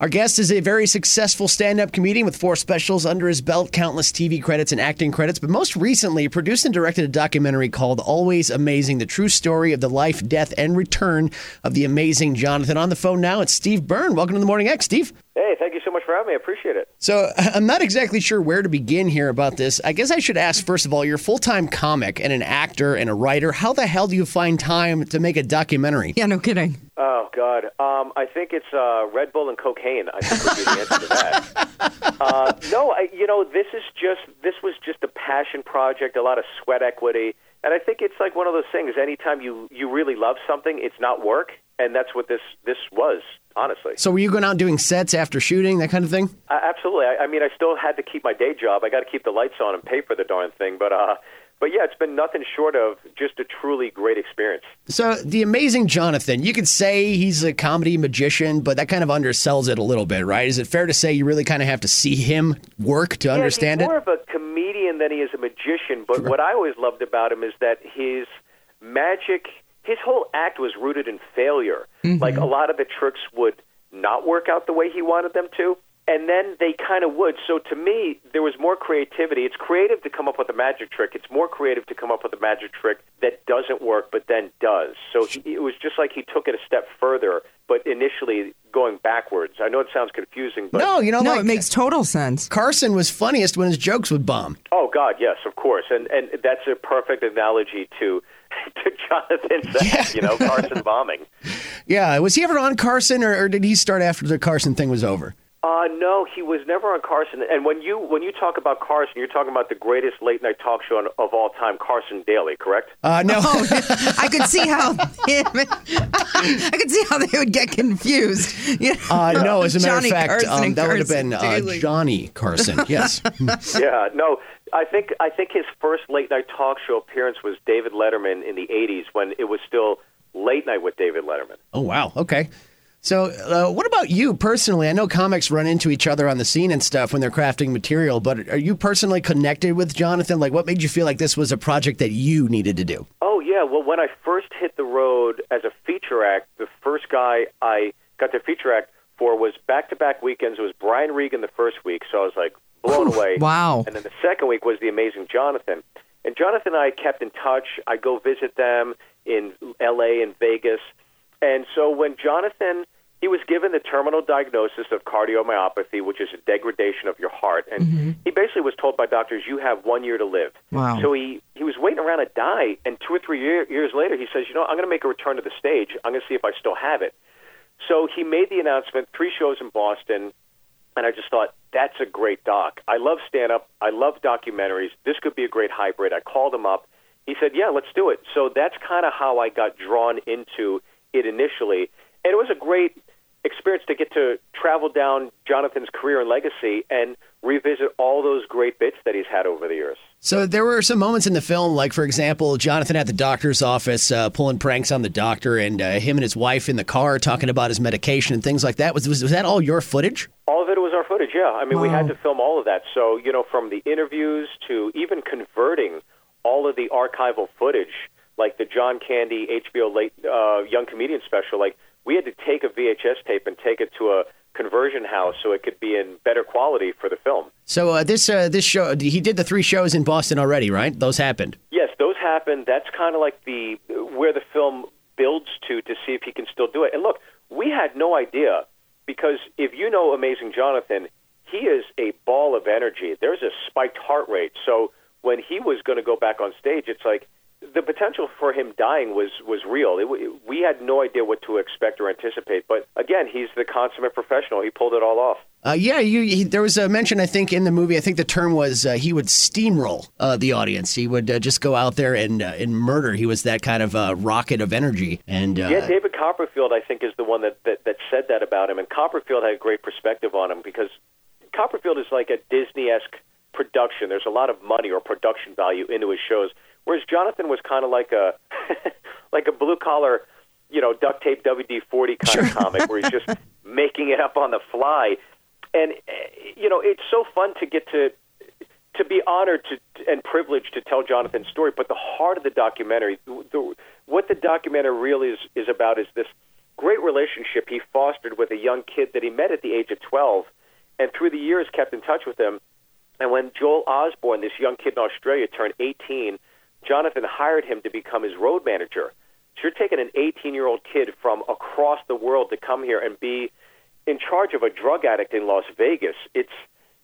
[0.00, 3.72] Our guest is a very successful stand up comedian with four specials under his belt,
[3.72, 7.98] countless TV credits and acting credits, but most recently produced and directed a documentary called
[7.98, 11.32] Always Amazing The True Story of the Life, Death, and Return
[11.64, 12.76] of the Amazing Jonathan.
[12.76, 14.14] On the phone now, it's Steve Byrne.
[14.14, 15.12] Welcome to the Morning X, Steve.
[15.38, 16.32] Hey, thank you so much for having me.
[16.32, 16.88] I appreciate it.
[16.98, 19.80] So, I'm not exactly sure where to begin here about this.
[19.84, 22.42] I guess I should ask first of all, you're a full time comic and an
[22.42, 23.52] actor and a writer.
[23.52, 26.12] How the hell do you find time to make a documentary?
[26.16, 26.76] Yeah, no kidding.
[26.96, 30.08] Oh God, um, I think it's uh, Red Bull and cocaine.
[30.12, 31.68] I think would be the answer to that.
[32.20, 36.22] Uh, no, I, you know, this is just this was just a passion project, a
[36.22, 38.94] lot of sweat equity, and I think it's like one of those things.
[39.00, 43.22] Anytime you you really love something, it's not work, and that's what this this was.
[43.56, 46.30] Honestly, So, were you going out doing sets after shooting, that kind of thing?
[46.48, 47.06] uh, absolutely.
[47.06, 48.84] I, I mean, I still had to keep my day job.
[48.84, 50.92] I got to keep the lights on and pay for the darn thing, but.
[50.92, 51.16] uh
[51.60, 54.62] but yeah, it's been nothing short of just a truly great experience.
[54.86, 59.08] So, the amazing Jonathan, you could say he's a comedy magician, but that kind of
[59.08, 60.46] undersells it a little bit, right?
[60.46, 63.32] Is it fair to say you really kind of have to see him work to
[63.32, 63.90] understand yeah, it?
[63.90, 66.04] he's more of a comedian than he is a magician.
[66.06, 68.28] But what I always loved about him is that his
[68.80, 69.46] magic,
[69.88, 71.86] his whole act was rooted in failure.
[72.04, 72.22] Mm-hmm.
[72.22, 75.48] Like a lot of the tricks would not work out the way he wanted them
[75.56, 75.76] to.
[76.06, 77.34] And then they kind of would.
[77.46, 79.42] So to me, there was more creativity.
[79.42, 81.10] It's creative to come up with a magic trick.
[81.14, 84.50] It's more creative to come up with a magic trick that doesn't work, but then
[84.58, 84.94] does.
[85.12, 88.98] So he, it was just like he took it a step further, but initially going
[89.02, 89.54] backwards.
[89.60, 92.48] I know it sounds confusing, but No, you know, No, like it makes total sense.
[92.48, 94.56] Carson was funniest when his jokes would bomb.
[94.72, 98.22] Oh God, yes, of course, and and that's a perfect analogy to
[98.84, 101.26] to Jonathan's act, you know, Carson bombing.
[101.86, 104.90] Yeah, was he ever on Carson, or, or did he start after the Carson thing
[104.90, 105.34] was over?
[105.60, 107.42] Uh, no, he was never on Carson.
[107.50, 110.56] And when you when you talk about Carson, you're talking about the greatest late night
[110.62, 112.90] talk show on, of all time, Carson Daly, correct?
[113.02, 113.40] Uh, no.
[113.42, 114.92] I could see how
[115.26, 118.80] I could see how they would get confused.
[118.80, 119.00] You know?
[119.10, 121.60] Uh, no, as a matter Johnny of fact, um, and that would have been uh,
[121.80, 122.78] Johnny Carson.
[122.86, 123.20] Yes.
[123.80, 124.38] yeah, no.
[124.72, 128.56] I think I think his first late night talk show appearance was David Letterman in
[128.56, 129.96] the '80s when it was still
[130.34, 131.56] late night with David Letterman.
[131.72, 132.12] oh, wow.
[132.16, 132.48] Okay.
[133.00, 134.88] So, uh, what about you personally?
[134.88, 137.70] I know comics run into each other on the scene and stuff when they're crafting
[137.70, 140.40] material, but are you personally connected with Jonathan?
[140.40, 143.06] Like, what made you feel like this was a project that you needed to do?
[143.22, 147.08] Oh yeah, well when I first hit the road as a feature act, the first
[147.08, 150.58] guy I got to feature act for was back to back weekends.
[150.58, 152.54] It was Brian Regan the first week, so I was like
[152.88, 153.36] blown away.
[153.38, 153.84] wow.
[153.86, 155.82] And then the second week was the amazing Jonathan.
[156.24, 157.80] And Jonathan and I kept in touch.
[157.86, 158.94] I go visit them
[159.24, 160.80] in LA and Vegas.
[161.40, 162.84] And so when Jonathan
[163.20, 167.66] he was given the terminal diagnosis of cardiomyopathy, which is a degradation of your heart,
[167.70, 168.10] and mm-hmm.
[168.24, 171.00] he basically was told by doctors, "You have one year to live." Wow.
[171.02, 174.16] So he he was waiting around to die, and two or three year, years later,
[174.16, 175.90] he says, "You know, I'm going to make a return to the stage.
[176.04, 177.14] I'm going to see if I still have it."
[177.88, 180.32] So he made the announcement, three shows in Boston,
[180.96, 182.80] and I just thought that's a great doc.
[182.88, 183.68] I love stand up.
[183.80, 184.90] I love documentaries.
[185.04, 186.12] This could be a great hybrid.
[186.12, 186.86] I called him up.
[187.26, 190.80] He said, "Yeah, let's do it." So that's kind of how I got drawn into
[191.12, 191.90] it initially,
[192.24, 192.96] and it was a great
[193.44, 198.78] experience to get to travel down Jonathan's career and legacy and revisit all those great
[198.78, 199.96] bits that he's had over the years.
[200.20, 203.62] So there were some moments in the film, like for example, Jonathan at the doctor's
[203.62, 206.84] office uh, pulling pranks on the doctor, and uh, him and his wife in the
[206.84, 208.94] car talking about his medication and things like that.
[208.94, 210.28] Was was, was that all your footage?
[210.46, 210.57] All
[211.30, 211.58] of it was our footage, yeah.
[211.58, 212.82] I mean, we had to film all of that.
[212.94, 216.00] So, you know, from the interviews to even converting
[216.44, 221.58] all of the archival footage, like the John Candy HBO late uh, young comedian special,
[221.58, 224.24] like we had to take a VHS tape and take it to a
[224.54, 227.46] conversion house so it could be in better quality for the film.
[227.64, 230.98] So uh, this uh, this show, he did the three shows in Boston already, right?
[230.98, 231.56] Those happened.
[231.70, 232.64] Yes, those happened.
[232.66, 233.78] That's kind of like the
[234.16, 234.86] where the film
[235.16, 236.94] builds to to see if he can still do it.
[236.94, 237.18] And look,
[237.50, 238.62] we had no idea
[239.06, 241.08] because if you know Amazing Jonathan,
[241.50, 243.16] he is a ball of energy.
[243.20, 244.52] There's a spiked heart rate.
[244.66, 244.92] So
[245.22, 247.28] when he was going to go back on stage, it's like
[247.74, 249.98] the potential for him dying was was real.
[249.98, 250.08] It,
[250.46, 252.66] we had no idea what to expect or anticipate.
[252.68, 254.62] But again, he's the consummate professional.
[254.62, 255.38] He pulled it all off.
[255.66, 257.96] Uh, yeah, you, he, there was a mention, I think, in the movie.
[257.96, 260.94] I think the term was uh, he would steamroll uh, the audience.
[260.94, 263.14] He would uh, just go out there and uh, and murder.
[263.14, 265.20] He was that kind of uh, rocket of energy.
[265.26, 268.44] And uh, Yeah, David Copperfield, I think, is the one that, that, that said that
[268.44, 268.78] about him.
[268.78, 270.90] And Copperfield had a great perspective on him because
[271.54, 273.16] Copperfield is like a Disney esque
[273.52, 274.08] production.
[274.08, 276.50] There's a lot of money or production value into his shows.
[276.84, 278.34] Whereas Jonathan was kind of like a
[279.32, 280.22] like a blue collar,
[280.70, 283.28] you know, duct tape WD forty kind of comic where he's just
[283.64, 285.16] making it up on the fly.
[285.74, 288.10] And eh, you know, it's so fun to get to
[288.98, 289.78] to be honored to
[290.10, 291.72] and privileged to tell Jonathan's story.
[291.76, 293.74] But the heart of the documentary, the,
[294.06, 296.26] what the documentary really is, is about, is this
[296.76, 300.00] great relationship he fostered with a young kid that he met at the age of
[300.00, 300.44] 12,
[300.98, 302.60] and through the years kept in touch with him.
[303.20, 306.38] And when Joel Osborne, this young kid in Australia, turned 18,
[306.86, 309.12] Jonathan hired him to become his road manager.
[309.56, 313.00] So you're taking an 18 year old kid from across the world to come here
[313.00, 313.50] and be
[314.06, 316.14] in charge of a drug addict in Las Vegas.
[316.34, 316.52] It's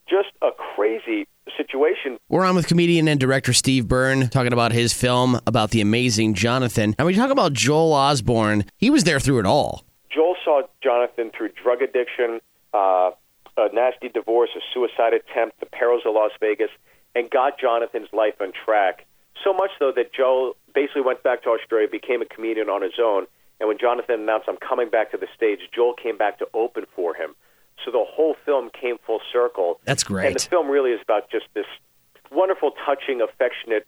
[0.08, 1.26] just a crazy
[1.56, 2.18] situation.
[2.28, 6.34] We're on with comedian and director Steve Byrne talking about his film about the amazing
[6.34, 6.94] Jonathan.
[6.98, 8.64] And we talk about Joel Osborne.
[8.76, 9.84] He was there through it all.
[10.14, 12.40] Joel saw Jonathan through drug addiction,
[12.72, 13.10] uh,
[13.56, 16.70] a nasty divorce, a suicide attempt, the perils of Las Vegas,
[17.14, 19.06] and got Jonathan's life on track.
[19.42, 22.98] So much so that Joel basically went back to Australia, became a comedian on his
[23.00, 23.26] own.
[23.60, 26.86] And when Jonathan announced, I'm coming back to the stage, Joel came back to open
[26.94, 27.34] for him.
[27.84, 29.80] So the whole film came full circle.
[29.84, 30.26] That's great.
[30.26, 31.66] And the film really is about just this
[32.30, 33.86] wonderful, touching, affectionate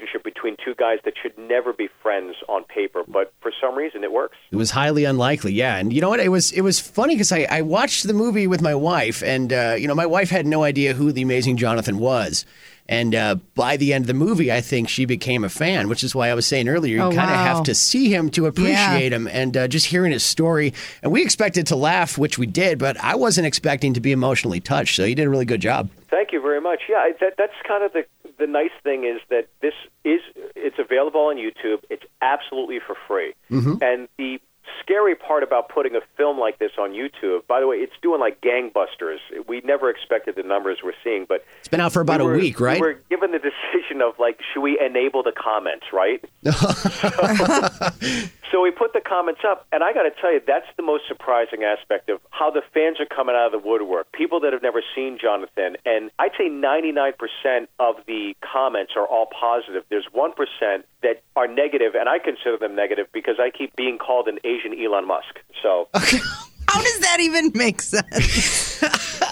[0.00, 4.04] relationship between two guys that should never be friends on paper, but for some reason
[4.04, 4.36] it works.
[4.50, 5.76] It was highly unlikely, yeah.
[5.76, 6.20] And you know what?
[6.20, 9.52] It was it was funny because I, I watched the movie with my wife, and
[9.52, 12.44] uh, you know my wife had no idea who the amazing Jonathan was.
[12.88, 16.02] And uh, by the end of the movie, I think she became a fan, which
[16.02, 17.44] is why I was saying earlier, you Oh, kind of wow.
[17.54, 19.16] have to see him to appreciate Yeah.
[19.16, 19.28] him.
[19.28, 22.96] And uh, just hearing his story, and we expected to laugh, which we did, but
[22.98, 24.96] I wasn't expecting to be emotionally touched.
[24.96, 25.88] So you did a really good job.
[26.10, 26.80] Thank you very much.
[26.88, 28.04] Yeah, that, that's kind of the
[28.40, 30.20] the nice thing is that this is
[30.56, 31.84] it's available on YouTube.
[31.90, 33.34] It's absolutely for free.
[33.50, 33.82] Mm-hmm.
[33.82, 34.40] And the
[34.82, 38.20] scary part about putting a film like this on YouTube, by the way, it's doing
[38.20, 39.18] like gangbusters.
[39.46, 42.34] We never expected the numbers we're seeing, but It's been out for about we were,
[42.34, 42.80] a week, right?
[42.80, 46.24] We're given the decision of like, should we enable the comments, right?
[46.44, 46.50] so
[48.58, 51.62] we put the comments up, and I got to tell you, that's the most surprising
[51.62, 54.10] aspect of how the fans are coming out of the woodwork.
[54.12, 57.14] People that have never seen Jonathan, and I'd say 99%
[57.78, 59.84] of the comments are all positive.
[59.90, 64.26] There's 1% that are negative, and I consider them negative because I keep being called
[64.26, 65.38] an Asian Elon Musk.
[65.62, 65.88] So
[66.70, 68.82] How does that even make sense?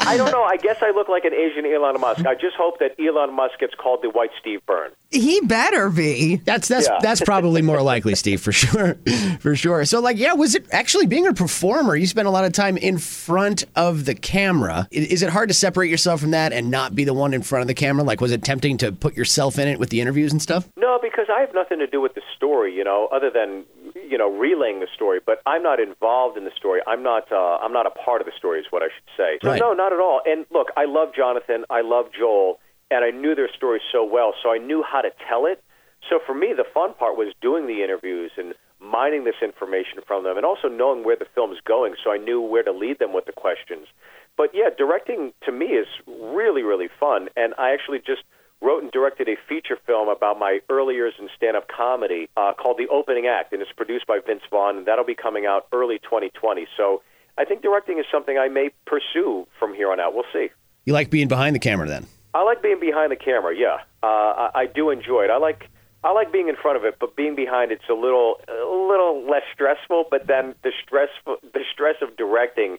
[0.01, 0.43] I don't know.
[0.43, 2.27] I guess I look like an Asian Elon Musk.
[2.27, 4.91] I just hope that Elon Musk gets called the White Steve Byrne.
[5.11, 6.37] he better be.
[6.37, 6.99] That's that's Yeah.
[7.01, 8.97] that's probably more likely, Steve, for sure,
[9.41, 9.85] for sure.
[9.85, 11.95] So, like, yeah, was it actually being a performer?
[11.97, 14.89] You spent a lot of time in front of the camera.
[14.91, 17.63] Is it hard to separate yourself from that and not be the one in front
[17.63, 18.05] of the camera?
[18.05, 20.69] Like, was it tempting to put yourself in it with the interviews and stuff?
[20.77, 23.65] No, because I have nothing to do with the story, you know, other than
[24.09, 25.21] you know relaying the story.
[25.25, 26.81] But I'm not involved in the story.
[26.87, 27.31] I'm not.
[27.31, 29.39] Uh, I'm not a part of the story, is what I should say.
[29.43, 29.61] So Right.
[29.61, 30.21] no, not at all.
[30.25, 31.65] And look, I love Jonathan.
[31.71, 32.59] I love Joel,
[32.91, 35.63] and I knew their story so well, so I knew how to tell it.
[36.09, 40.23] So for me, the fun part was doing the interviews and mining this information from
[40.25, 43.13] them, and also knowing where the film's going, so I knew where to lead them
[43.13, 43.89] with the questions.
[44.37, 48.23] But yeah, directing to me is really, really fun, and I actually just
[48.61, 52.79] wrote and directed a feature film about my early years in stand-up comedy uh, called
[52.79, 55.99] The Opening Act, and it's produced by Vince Vaughn, and that'll be coming out early
[55.99, 56.67] 2020.
[56.77, 57.03] So
[57.37, 60.15] I think directing is something I may pursue from here on out.
[60.15, 60.49] We'll see.
[60.85, 62.07] You like being behind the camera then?
[62.35, 63.55] I like being behind the camera.
[63.57, 65.31] Yeah, uh, I, I do enjoy it.
[65.31, 65.69] I like
[66.05, 69.27] I like being in front of it, but being behind it's a little a little
[69.29, 70.07] less stressful.
[70.11, 72.79] But then the stress the stress of directing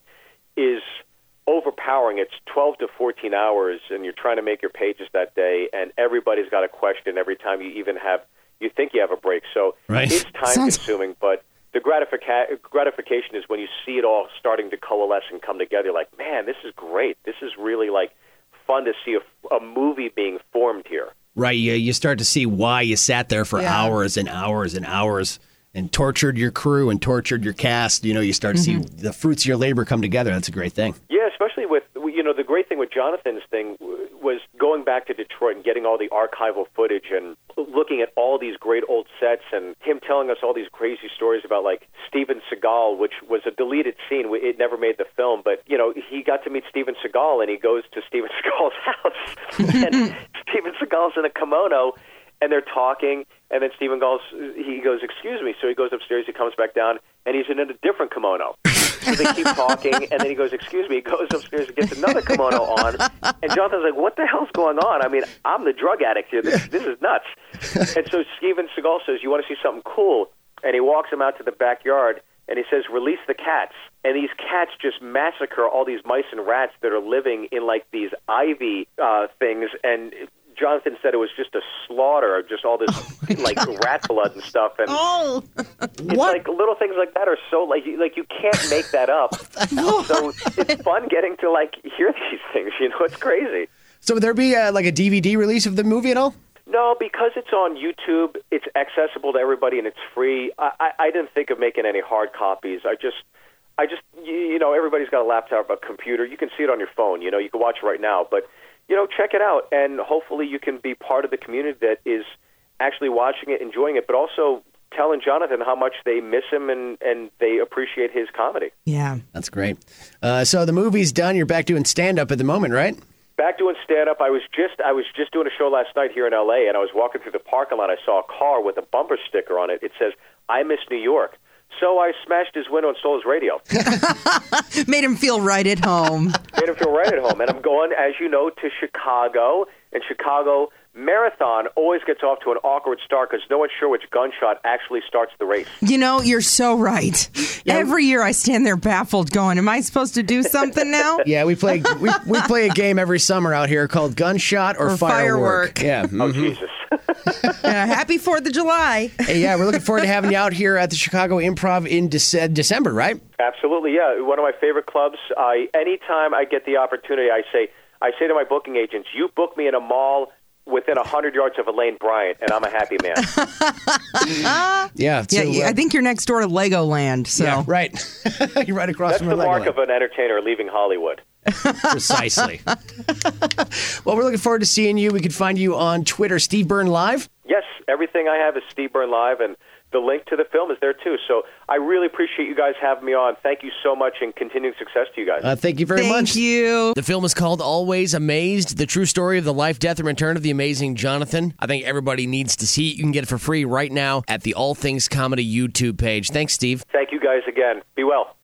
[0.56, 0.82] is
[1.50, 2.18] overpowering.
[2.18, 5.92] It's 12 to 14 hours, and you're trying to make your pages that day, and
[5.98, 8.20] everybody's got a question every time you even have
[8.60, 9.42] you think you have a break.
[9.54, 10.10] So Right.
[10.12, 14.70] it's time Sounds- consuming, but the gratifica- gratification is when you see it all starting
[14.70, 15.86] to coalesce and come together.
[15.86, 17.16] You're Like, man, this is great.
[17.24, 18.10] This is really like
[18.66, 21.08] fun to see a, a movie being formed here.
[21.34, 21.56] Right.
[21.56, 23.74] You, you start to see why you sat there for Yeah.
[23.74, 25.38] hours and hours and hours
[25.72, 28.04] and tortured your crew and tortured your cast.
[28.04, 29.02] You know, you start to see mm-hmm.
[29.02, 30.32] the fruits of your labor come together.
[30.32, 30.94] That's a great thing.
[31.08, 31.28] Yeah,
[31.60, 35.56] especially with you know the great thing with Jonathan's thing was going back to Detroit
[35.56, 39.74] and getting all the archival footage and looking at all these great old sets and
[39.80, 43.94] him telling us all these crazy stories about like Steven Seagal, which was a deleted
[44.08, 44.26] scene.
[44.30, 47.50] It never made the film, but you know he got to meet Steven Seagal and
[47.50, 49.20] he goes to Steven Seagal's house
[49.58, 50.16] and
[50.48, 51.94] Steven Seagal's in a kimono
[52.40, 54.20] and they're talking and then Steven goes
[54.56, 57.58] he goes excuse me so he goes upstairs he comes back down and he's in
[57.58, 58.54] a different kimono
[59.02, 61.92] so they keep talking, and then he goes, "Excuse me." He goes upstairs and gets
[61.92, 62.96] another kimono on,
[63.42, 66.42] and Jonathan's like, "What the hell's going on?" I mean, I'm the drug addict here.
[66.42, 67.26] This, this is nuts.
[67.96, 70.30] And so Steven Seagal says, "You want to see something cool?"
[70.62, 74.16] And he walks him out to the backyard, and he says, "Release the cats." And
[74.16, 78.10] these cats just massacre all these mice and rats that are living in like these
[78.28, 80.12] ivy uh, things, and.
[80.60, 84.42] Jonathan said it was just a slaughter of just all this like rat blood and
[84.44, 88.24] stuff, and Oh, it's like little things like that are so like you, like you
[88.24, 89.34] can't make that up.
[90.04, 92.72] so it's fun getting to like hear these things.
[92.78, 93.68] You know, it's crazy.
[94.00, 96.34] So would there be uh, like a DVD release of the movie at all?
[96.66, 100.52] No, because it's on YouTube, it's accessible to everybody and it's free.
[100.58, 102.82] I, I, I didn't think of making any hard copies.
[102.84, 103.16] I just,
[103.76, 106.24] I just, you, you know, everybody's got a laptop, a computer.
[106.24, 107.22] You can see it on your phone.
[107.22, 108.24] You know, you can watch it right now.
[108.30, 108.48] But,
[108.90, 111.98] you know, check it out, and hopefully you can be part of the community that
[112.04, 112.24] is
[112.80, 116.98] actually watching it, enjoying it, but also telling Jonathan how much they miss him and,
[117.00, 118.70] and they appreciate his comedy.
[118.84, 119.18] Yeah.
[119.32, 119.78] That's great.
[120.20, 121.36] Uh, so the movie's done.
[121.36, 122.98] You're back doing stand up at the moment, right?
[123.36, 124.20] Back doing stand up.
[124.20, 126.76] I was just I was just doing a show last night here in LA and
[126.76, 127.88] I was walking through the parking lot.
[127.88, 129.78] I saw a car with a bumper sticker on it.
[129.82, 130.12] It says,
[130.48, 131.38] I miss New York.
[131.78, 133.60] So I smashed his window and stole his radio.
[134.86, 136.32] Made him feel right at home.
[136.58, 137.40] Made him feel right at home.
[137.40, 139.66] And I'm going, as you know, to Chicago.
[139.92, 144.02] And Chicago Marathon always gets off to an awkward start because no one's sure which
[144.10, 145.66] gunshot actually starts the race.
[145.80, 147.28] You know, you're so right.
[147.66, 151.18] Every year I stand there baffled going, Am I supposed to do something now?
[151.26, 154.90] Yeah, we play we, we play a game every summer out here called Gunshot or,
[154.90, 155.80] Or Firework.
[155.80, 156.02] Yeah.
[156.06, 156.34] Oh, mhm.
[156.34, 156.70] Jesus.
[157.64, 159.10] Yeah, happy 4th of July.
[159.20, 162.08] Hey, yeah, we're looking forward to having you out here at the Chicago Improv in
[162.08, 163.20] Dece- December, right?
[163.38, 164.20] Absolutely, yeah.
[164.20, 165.16] One of my favorite clubs.
[165.36, 167.68] I anytime I get the opportunity, I say
[168.02, 170.32] I say to my booking agents, "You book me in a mall
[170.66, 173.16] within a hundred yards of a Lane Bryant, and I'm a happy man."
[174.94, 175.22] Yeah.
[175.28, 177.26] so, yeah, uh, I think you're next door to Legoland.
[177.26, 177.92] So Yeah, right.
[178.66, 181.20] You're right across That's from the mark of an entertainer leaving Hollywood.
[181.44, 182.60] Precisely.
[184.04, 185.10] well, we're looking forward to seeing you.
[185.10, 187.28] We can find you on Twitter, Steve Byrne Live.
[187.44, 189.56] Yes, everything I have is Steve Byrne Live, and
[189.92, 191.16] the link to the film is there too.
[191.26, 193.34] So I really appreciate you guys having me on.
[193.42, 195.40] Thank you so much, and continuing success to you guys.
[195.42, 196.36] Uh, thank you very thank much.
[196.36, 196.92] you.
[196.94, 200.36] The film is called Always Amazed, the true story of the life, death, and return
[200.36, 201.54] of the amazing Jonathan.
[201.58, 202.96] I think everybody needs to see it.
[202.96, 206.30] You can get it for free right now at the All Things Comedy YouTube page.
[206.30, 206.84] Thanks, Steve.
[206.92, 207.82] Thank you guys again.
[207.96, 208.36] Be well.